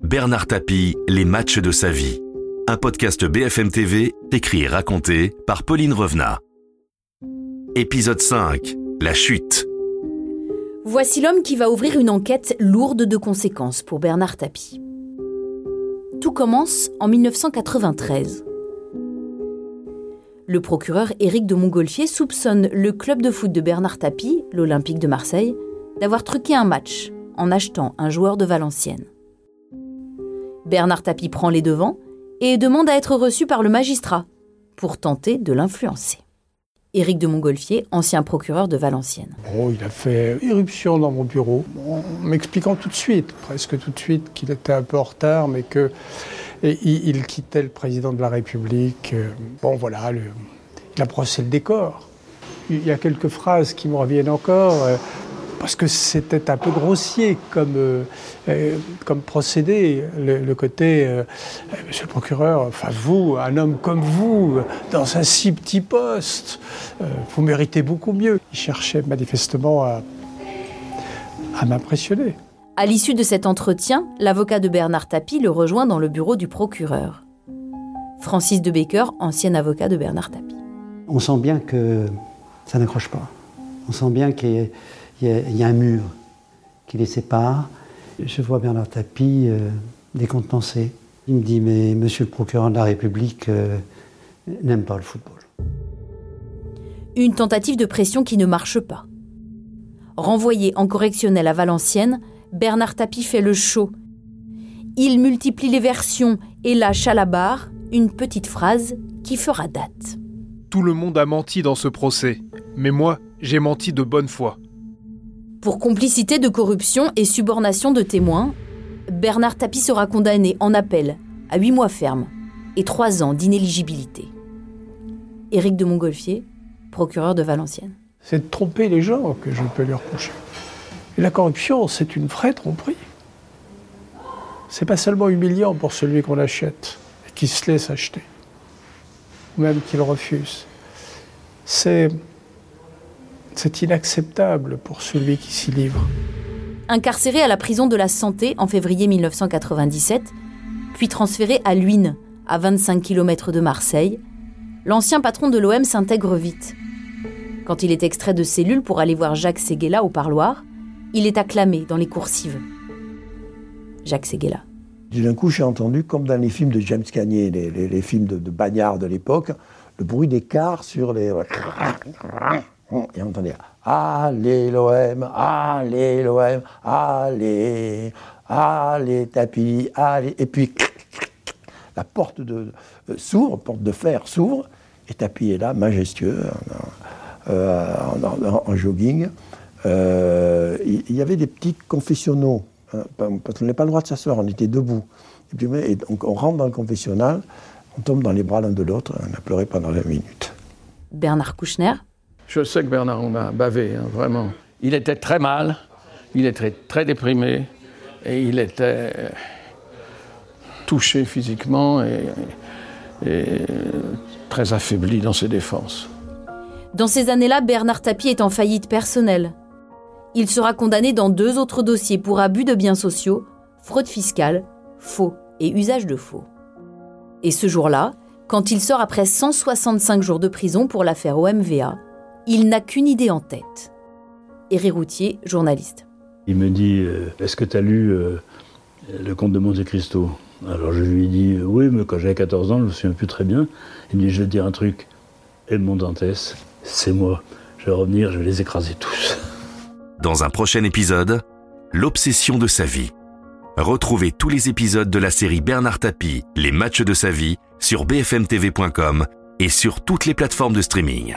Bernard 0.00 0.46
Tapie, 0.46 0.94
Les 1.08 1.24
matchs 1.24 1.58
de 1.58 1.72
sa 1.72 1.90
vie. 1.90 2.22
Un 2.68 2.76
podcast 2.76 3.24
BFM 3.24 3.68
TV, 3.68 4.14
écrit 4.30 4.62
et 4.62 4.68
raconté 4.68 5.34
par 5.44 5.64
Pauline 5.64 5.92
Revenat. 5.92 6.38
Épisode 7.74 8.20
5. 8.20 8.76
La 9.02 9.12
chute. 9.12 9.66
Voici 10.84 11.20
l'homme 11.20 11.42
qui 11.42 11.56
va 11.56 11.68
ouvrir 11.68 11.98
une 11.98 12.10
enquête 12.10 12.54
lourde 12.60 13.02
de 13.02 13.16
conséquences 13.16 13.82
pour 13.82 13.98
Bernard 13.98 14.36
Tapie. 14.36 14.80
Tout 16.20 16.32
commence 16.32 16.90
en 17.00 17.08
1993. 17.08 18.44
Le 20.46 20.60
procureur 20.60 21.12
Éric 21.18 21.44
de 21.44 21.56
Montgolfier 21.56 22.06
soupçonne 22.06 22.68
le 22.72 22.92
club 22.92 23.20
de 23.20 23.32
foot 23.32 23.50
de 23.50 23.60
Bernard 23.60 23.98
Tapie, 23.98 24.44
l'Olympique 24.52 25.00
de 25.00 25.08
Marseille, 25.08 25.56
d'avoir 26.00 26.22
truqué 26.22 26.54
un 26.54 26.64
match 26.64 27.10
en 27.36 27.50
achetant 27.50 27.96
un 27.98 28.10
joueur 28.10 28.36
de 28.36 28.44
Valenciennes. 28.44 29.06
Bernard 30.68 31.02
Tapie 31.02 31.30
prend 31.30 31.48
les 31.48 31.62
devants 31.62 31.96
et 32.42 32.58
demande 32.58 32.90
à 32.90 32.96
être 32.96 33.16
reçu 33.16 33.46
par 33.46 33.62
le 33.62 33.70
magistrat 33.70 34.26
pour 34.76 34.98
tenter 34.98 35.38
de 35.38 35.54
l'influencer. 35.54 36.18
Éric 36.92 37.18
de 37.18 37.26
Montgolfier, 37.26 37.86
ancien 37.90 38.22
procureur 38.22 38.68
de 38.68 38.76
Valenciennes. 38.76 39.34
Oh, 39.56 39.70
il 39.72 39.82
a 39.82 39.88
fait 39.88 40.36
irruption 40.42 40.98
dans 40.98 41.10
mon 41.10 41.24
bureau, 41.24 41.64
en 41.88 42.02
m'expliquant 42.22 42.76
tout 42.76 42.90
de 42.90 42.94
suite, 42.94 43.32
presque 43.32 43.78
tout 43.78 43.90
de 43.90 43.98
suite, 43.98 44.30
qu'il 44.34 44.50
était 44.50 44.74
un 44.74 44.82
peu 44.82 44.98
en 44.98 45.04
retard, 45.04 45.48
mais 45.48 45.62
que 45.62 45.90
il, 46.62 47.08
il, 47.08 47.26
quittait 47.26 47.62
le 47.62 47.68
président 47.68 48.12
de 48.12 48.20
la 48.20 48.28
République. 48.28 49.14
Bon, 49.62 49.76
voilà, 49.76 50.10
il 50.96 51.02
a 51.02 51.06
brossé 51.06 51.42
le 51.42 51.48
décor. 51.48 52.08
Il 52.68 52.84
y 52.84 52.90
a 52.90 52.98
quelques 52.98 53.28
phrases 53.28 53.72
qui 53.72 53.88
me 53.88 53.96
reviennent 53.96 54.28
encore 54.28 54.86
parce 55.58 55.76
que 55.76 55.86
c'était 55.86 56.50
un 56.50 56.56
peu 56.56 56.70
grossier 56.70 57.36
comme, 57.50 57.74
euh, 57.76 58.02
euh, 58.48 58.76
comme 59.04 59.20
procédé, 59.20 60.04
le, 60.16 60.38
le 60.38 60.54
côté, 60.54 61.06
euh, 61.06 61.24
monsieur 61.86 62.04
le 62.04 62.10
procureur, 62.10 62.62
enfin 62.62 62.88
vous, 62.90 63.36
un 63.38 63.56
homme 63.56 63.76
comme 63.80 64.00
vous, 64.00 64.58
dans 64.90 65.16
un 65.16 65.22
si 65.22 65.52
petit 65.52 65.80
poste, 65.80 66.60
euh, 67.00 67.06
vous 67.34 67.42
méritez 67.42 67.82
beaucoup 67.82 68.12
mieux. 68.12 68.40
Il 68.52 68.58
cherchait 68.58 69.02
manifestement 69.02 69.84
à, 69.84 70.02
à 71.58 71.66
m'impressionner. 71.66 72.36
À 72.76 72.86
l'issue 72.86 73.14
de 73.14 73.22
cet 73.22 73.44
entretien, 73.44 74.06
l'avocat 74.20 74.60
de 74.60 74.68
Bernard 74.68 75.08
Tapie 75.08 75.40
le 75.40 75.50
rejoint 75.50 75.86
dans 75.86 75.98
le 75.98 76.08
bureau 76.08 76.36
du 76.36 76.46
procureur. 76.46 77.24
Francis 78.20 78.62
de 78.62 78.70
Baker, 78.70 79.04
ancien 79.18 79.54
avocat 79.54 79.88
de 79.88 79.96
Bernard 79.96 80.30
Tapie. 80.30 80.54
On 81.08 81.18
sent 81.18 81.38
bien 81.38 81.58
que 81.58 82.06
ça 82.66 82.78
n'accroche 82.78 83.08
pas. 83.08 83.28
On 83.88 83.92
sent 83.92 84.10
bien 84.10 84.32
qu'il 84.32 84.50
y 84.50 84.60
a 84.60 84.64
il 85.20 85.28
y, 85.28 85.30
a, 85.30 85.40
il 85.40 85.56
y, 85.56 85.62
a, 85.62 85.66
un 85.66 85.72
mur 85.72 86.02
qui 86.86 86.96
les 86.98 87.06
sépare. 87.06 87.68
Je 88.24 88.42
vois 88.42 88.58
Bernard 88.58 88.88
Tapie 88.88 89.46
euh, 89.48 89.70
décontenancé. 90.14 90.92
Il 91.26 91.36
me 91.36 91.42
dit 91.42 91.60
Mais 91.60 91.94
monsieur 91.94 92.24
le 92.24 92.30
procureur 92.30 92.70
de 92.70 92.76
la 92.76 92.84
République 92.84 93.48
euh, 93.48 93.78
n'aime 94.62 94.84
pas 94.84 94.96
le 94.96 95.02
football. 95.02 95.34
Une 97.16 97.34
tentative 97.34 97.76
de 97.76 97.86
pression 97.86 98.24
qui 98.24 98.36
ne 98.36 98.46
marche 98.46 98.80
pas. 98.80 99.06
Renvoyé 100.16 100.72
en 100.76 100.86
correctionnel 100.86 101.46
à 101.46 101.52
Valenciennes, 101.52 102.20
Bernard 102.52 102.94
Tapie 102.94 103.22
fait 103.22 103.40
le 103.40 103.54
show. 103.54 103.90
Il 104.96 105.20
multiplie 105.20 105.68
les 105.68 105.80
versions 105.80 106.38
et 106.64 106.74
lâche 106.74 107.06
à 107.06 107.14
la 107.14 107.24
barre 107.24 107.70
une 107.92 108.10
petite 108.10 108.46
phrase 108.46 108.96
qui 109.24 109.36
fera 109.36 109.68
date. 109.68 110.18
Tout 110.70 110.82
le 110.82 110.92
monde 110.92 111.16
a 111.16 111.26
menti 111.26 111.62
dans 111.62 111.74
ce 111.74 111.88
procès, 111.88 112.40
mais 112.76 112.90
moi, 112.90 113.18
j'ai 113.40 113.58
menti 113.58 113.92
de 113.92 114.02
bonne 114.02 114.28
foi. 114.28 114.58
Pour 115.68 115.78
complicité 115.78 116.38
de 116.38 116.48
corruption 116.48 117.12
et 117.14 117.26
subornation 117.26 117.92
de 117.92 118.00
témoins, 118.00 118.54
Bernard 119.12 119.54
Tapie 119.54 119.80
sera 119.80 120.06
condamné 120.06 120.56
en 120.60 120.72
appel 120.72 121.18
à 121.50 121.58
8 121.58 121.72
mois 121.72 121.90
ferme 121.90 122.26
et 122.76 122.84
3 122.84 123.22
ans 123.22 123.34
d'inéligibilité. 123.34 124.28
Éric 125.52 125.76
de 125.76 125.84
Montgolfier, 125.84 126.42
procureur 126.90 127.34
de 127.34 127.42
Valenciennes. 127.42 127.92
C'est 128.22 128.46
de 128.46 128.50
tromper 128.50 128.88
les 128.88 129.02
gens 129.02 129.34
que 129.34 129.52
je 129.52 129.62
peux 129.76 129.82
lui 129.82 129.92
reprocher. 129.92 130.32
La 131.18 131.30
corruption, 131.30 131.86
c'est 131.86 132.16
une 132.16 132.28
vraie 132.28 132.54
tromperie. 132.54 132.96
C'est 134.70 134.86
pas 134.86 134.96
seulement 134.96 135.28
humiliant 135.28 135.74
pour 135.74 135.92
celui 135.92 136.22
qu'on 136.22 136.38
achète 136.38 136.96
et 137.28 137.32
qui 137.34 137.46
se 137.46 137.70
laisse 137.70 137.90
acheter, 137.90 138.22
ou 139.58 139.60
même 139.60 139.82
qu'il 139.82 140.00
refuse. 140.00 140.64
C'est 141.66 142.08
c'est 143.58 143.82
inacceptable 143.82 144.78
pour 144.78 145.02
celui 145.02 145.36
qui 145.36 145.52
s'y 145.52 145.70
livre. 145.70 146.06
Incarcéré 146.88 147.42
à 147.42 147.48
la 147.48 147.56
prison 147.56 147.86
de 147.86 147.96
la 147.96 148.08
Santé 148.08 148.54
en 148.56 148.66
février 148.66 149.08
1997, 149.08 150.22
puis 150.94 151.08
transféré 151.08 151.60
à 151.64 151.74
Luynes, 151.74 152.16
à 152.46 152.58
25 152.58 153.02
km 153.02 153.52
de 153.52 153.60
Marseille, 153.60 154.20
l'ancien 154.86 155.20
patron 155.20 155.50
de 155.50 155.58
l'OM 155.58 155.84
s'intègre 155.84 156.36
vite. 156.36 156.74
Quand 157.66 157.82
il 157.82 157.90
est 157.90 158.04
extrait 158.04 158.32
de 158.32 158.42
cellule 158.42 158.80
pour 158.80 159.00
aller 159.00 159.14
voir 159.14 159.34
Jacques 159.34 159.58
Séguéla 159.58 160.02
au 160.02 160.08
parloir, 160.08 160.64
il 161.12 161.26
est 161.26 161.36
acclamé 161.36 161.84
dans 161.86 161.96
les 161.96 162.06
coursives. 162.06 162.58
Jacques 164.04 164.26
Séguéla. 164.26 164.62
D'un 165.10 165.34
coup, 165.34 165.50
j'ai 165.50 165.62
entendu, 165.64 166.04
comme 166.04 166.26
dans 166.26 166.40
les 166.40 166.48
films 166.48 166.70
de 166.70 166.80
James 166.80 167.02
Cagney, 167.02 167.50
les, 167.50 167.70
les, 167.70 167.88
les 167.88 168.02
films 168.02 168.26
de, 168.26 168.38
de 168.38 168.50
bagnards 168.50 168.98
de 168.98 169.06
l'époque, 169.06 169.50
le 169.98 170.04
bruit 170.04 170.28
des 170.28 170.42
cars 170.42 170.84
sur 170.84 171.12
les. 171.12 171.32
Et 172.90 173.22
on 173.22 173.28
entendait 173.28 173.54
Allez 173.84 174.70
l'OM, 174.70 175.30
allez 175.34 176.22
l'OM, 176.22 176.62
allez, 176.84 178.12
allez 178.48 179.26
tapis, 179.26 179.90
allez. 179.94 180.34
Et 180.38 180.46
puis 180.46 180.72
la 181.96 182.04
porte 182.04 182.40
de, 182.40 182.72
euh, 183.10 183.14
s'ouvre, 183.16 183.56
porte 183.56 183.82
de 183.82 183.92
fer 183.92 184.28
s'ouvre, 184.28 184.68
et 185.08 185.14
tapis 185.14 185.50
est 185.50 185.58
là, 185.58 185.74
majestueux, 185.74 186.44
en, 187.46 187.50
euh, 187.50 188.76
jogging. 188.76 189.28
Euh, 189.84 190.78
il 190.84 191.14
y 191.14 191.22
avait 191.22 191.36
des 191.36 191.46
petits 191.46 191.74
confessionnaux, 191.74 192.64
hein, 192.94 193.04
parce 193.16 193.58
qu'on 193.58 193.64
n'avait 193.64 193.74
pas 193.74 193.84
le 193.84 193.90
droit 193.90 194.00
de 194.00 194.06
s'asseoir, 194.06 194.38
on 194.38 194.46
était 194.46 194.66
debout. 194.66 195.04
Et, 195.52 195.56
puis, 195.56 195.66
on 196.08 196.34
rentre 196.34 196.58
dans 196.58 196.66
le 196.66 196.70
confessionnal, 196.70 197.42
on 197.98 198.02
tombe 198.02 198.22
dans 198.22 198.32
les 198.32 198.42
bras 198.42 198.60
l'un 198.60 198.70
de 198.70 198.82
l'autre, 198.82 199.14
on 199.18 199.34
a 199.34 199.40
pleuré 199.40 199.66
pendant 199.66 199.90
20 199.90 200.04
minutes. 200.04 200.52
Bernard 201.10 201.56
Kouchner, 201.56 201.94
je 202.48 202.64
sais 202.64 202.82
que 202.82 202.88
Bernard, 202.88 203.22
on 203.22 203.34
a 203.34 203.52
bavé, 203.52 203.94
hein, 203.94 204.06
vraiment. 204.12 204.48
Il 204.80 204.94
était 204.94 205.16
très 205.16 205.38
mal, 205.38 205.76
il 206.34 206.46
était 206.46 206.70
très 206.70 207.04
déprimé, 207.04 207.66
et 208.24 208.42
il 208.42 208.58
était 208.58 209.12
touché 210.86 211.24
physiquement 211.24 212.02
et, 212.02 212.24
et 213.24 213.62
très 214.48 214.72
affaibli 214.72 215.20
dans 215.20 215.32
ses 215.32 215.48
défenses. 215.48 216.08
Dans 216.94 217.06
ces 217.06 217.28
années-là, 217.28 217.60
Bernard 217.60 218.00
Tapie 218.00 218.28
est 218.28 218.40
en 218.40 218.48
faillite 218.48 218.88
personnelle. 218.88 219.52
Il 220.34 220.48
sera 220.48 220.72
condamné 220.72 221.12
dans 221.12 221.28
deux 221.28 221.58
autres 221.58 221.82
dossiers 221.82 222.18
pour 222.18 222.40
abus 222.40 222.64
de 222.64 222.74
biens 222.74 222.94
sociaux, 222.94 223.46
fraude 223.82 224.08
fiscale, 224.08 224.64
faux 224.98 225.34
et 225.60 225.70
usage 225.70 226.06
de 226.06 226.16
faux. 226.16 226.44
Et 227.42 227.50
ce 227.50 227.66
jour-là, 227.66 228.12
quand 228.46 228.70
il 228.70 228.80
sort 228.80 229.00
après 229.00 229.26
165 229.26 230.22
jours 230.22 230.38
de 230.38 230.48
prison 230.48 230.86
pour 230.86 231.04
l'affaire 231.04 231.38
OMVA, 231.38 231.96
il 232.48 232.68
n'a 232.68 232.80
qu'une 232.80 233.06
idée 233.06 233.30
en 233.30 233.40
tête. 233.40 233.92
Éric 234.70 234.94
Routier, 234.94 235.38
journaliste. 235.44 236.06
Il 236.46 236.56
me 236.56 236.70
dit 236.70 237.00
euh, 237.00 237.28
Est-ce 237.38 237.56
que 237.56 237.64
tu 237.64 237.76
as 237.76 237.82
lu 237.82 238.10
euh, 238.10 238.36
Le 239.22 239.34
Comte 239.34 239.52
de 239.52 239.58
Monte 239.58 239.84
Cristo? 239.84 240.30
Alors 240.66 240.92
je 240.92 241.04
lui 241.04 241.24
ai 241.24 241.28
dit 241.28 241.58
Oui, 241.62 241.88
mais 241.92 242.04
quand 242.06 242.18
j'avais 242.18 242.34
14 242.34 242.72
ans, 242.72 242.78
je 242.78 242.84
me 242.84 242.90
souviens 242.90 243.12
plus 243.12 243.26
très 243.26 243.44
bien. 243.44 243.68
Il 244.10 244.18
me 244.18 244.24
dit 244.24 244.30
Je 244.30 244.40
vais 244.40 244.46
te 244.46 244.50
dire 244.50 244.64
un 244.64 244.72
truc 244.72 245.06
Edmond 245.68 245.96
Dantès, 245.96 246.56
c'est 246.82 247.12
moi. 247.12 247.42
Je 247.76 247.86
vais 247.86 247.92
revenir, 247.92 248.32
je 248.32 248.38
vais 248.38 248.44
les 248.44 248.62
écraser 248.62 248.94
tous. 248.98 249.38
Dans 250.22 250.42
un 250.42 250.50
prochain 250.50 250.82
épisode, 250.84 251.42
L'obsession 251.92 252.58
de 252.58 252.66
sa 252.66 252.84
vie. 252.84 253.10
Retrouvez 253.76 254.32
tous 254.32 254.48
les 254.48 254.68
épisodes 254.68 255.08
de 255.08 255.18
la 255.18 255.30
série 255.30 255.60
Bernard 255.60 255.98
Tapie, 255.98 256.42
Les 256.56 256.72
matchs 256.72 257.02
de 257.02 257.14
sa 257.14 257.30
vie, 257.30 257.56
sur 257.78 258.04
bfmtv.com 258.04 259.26
et 259.58 259.68
sur 259.68 260.00
toutes 260.02 260.26
les 260.26 260.34
plateformes 260.34 260.74
de 260.74 260.82
streaming. 260.82 261.36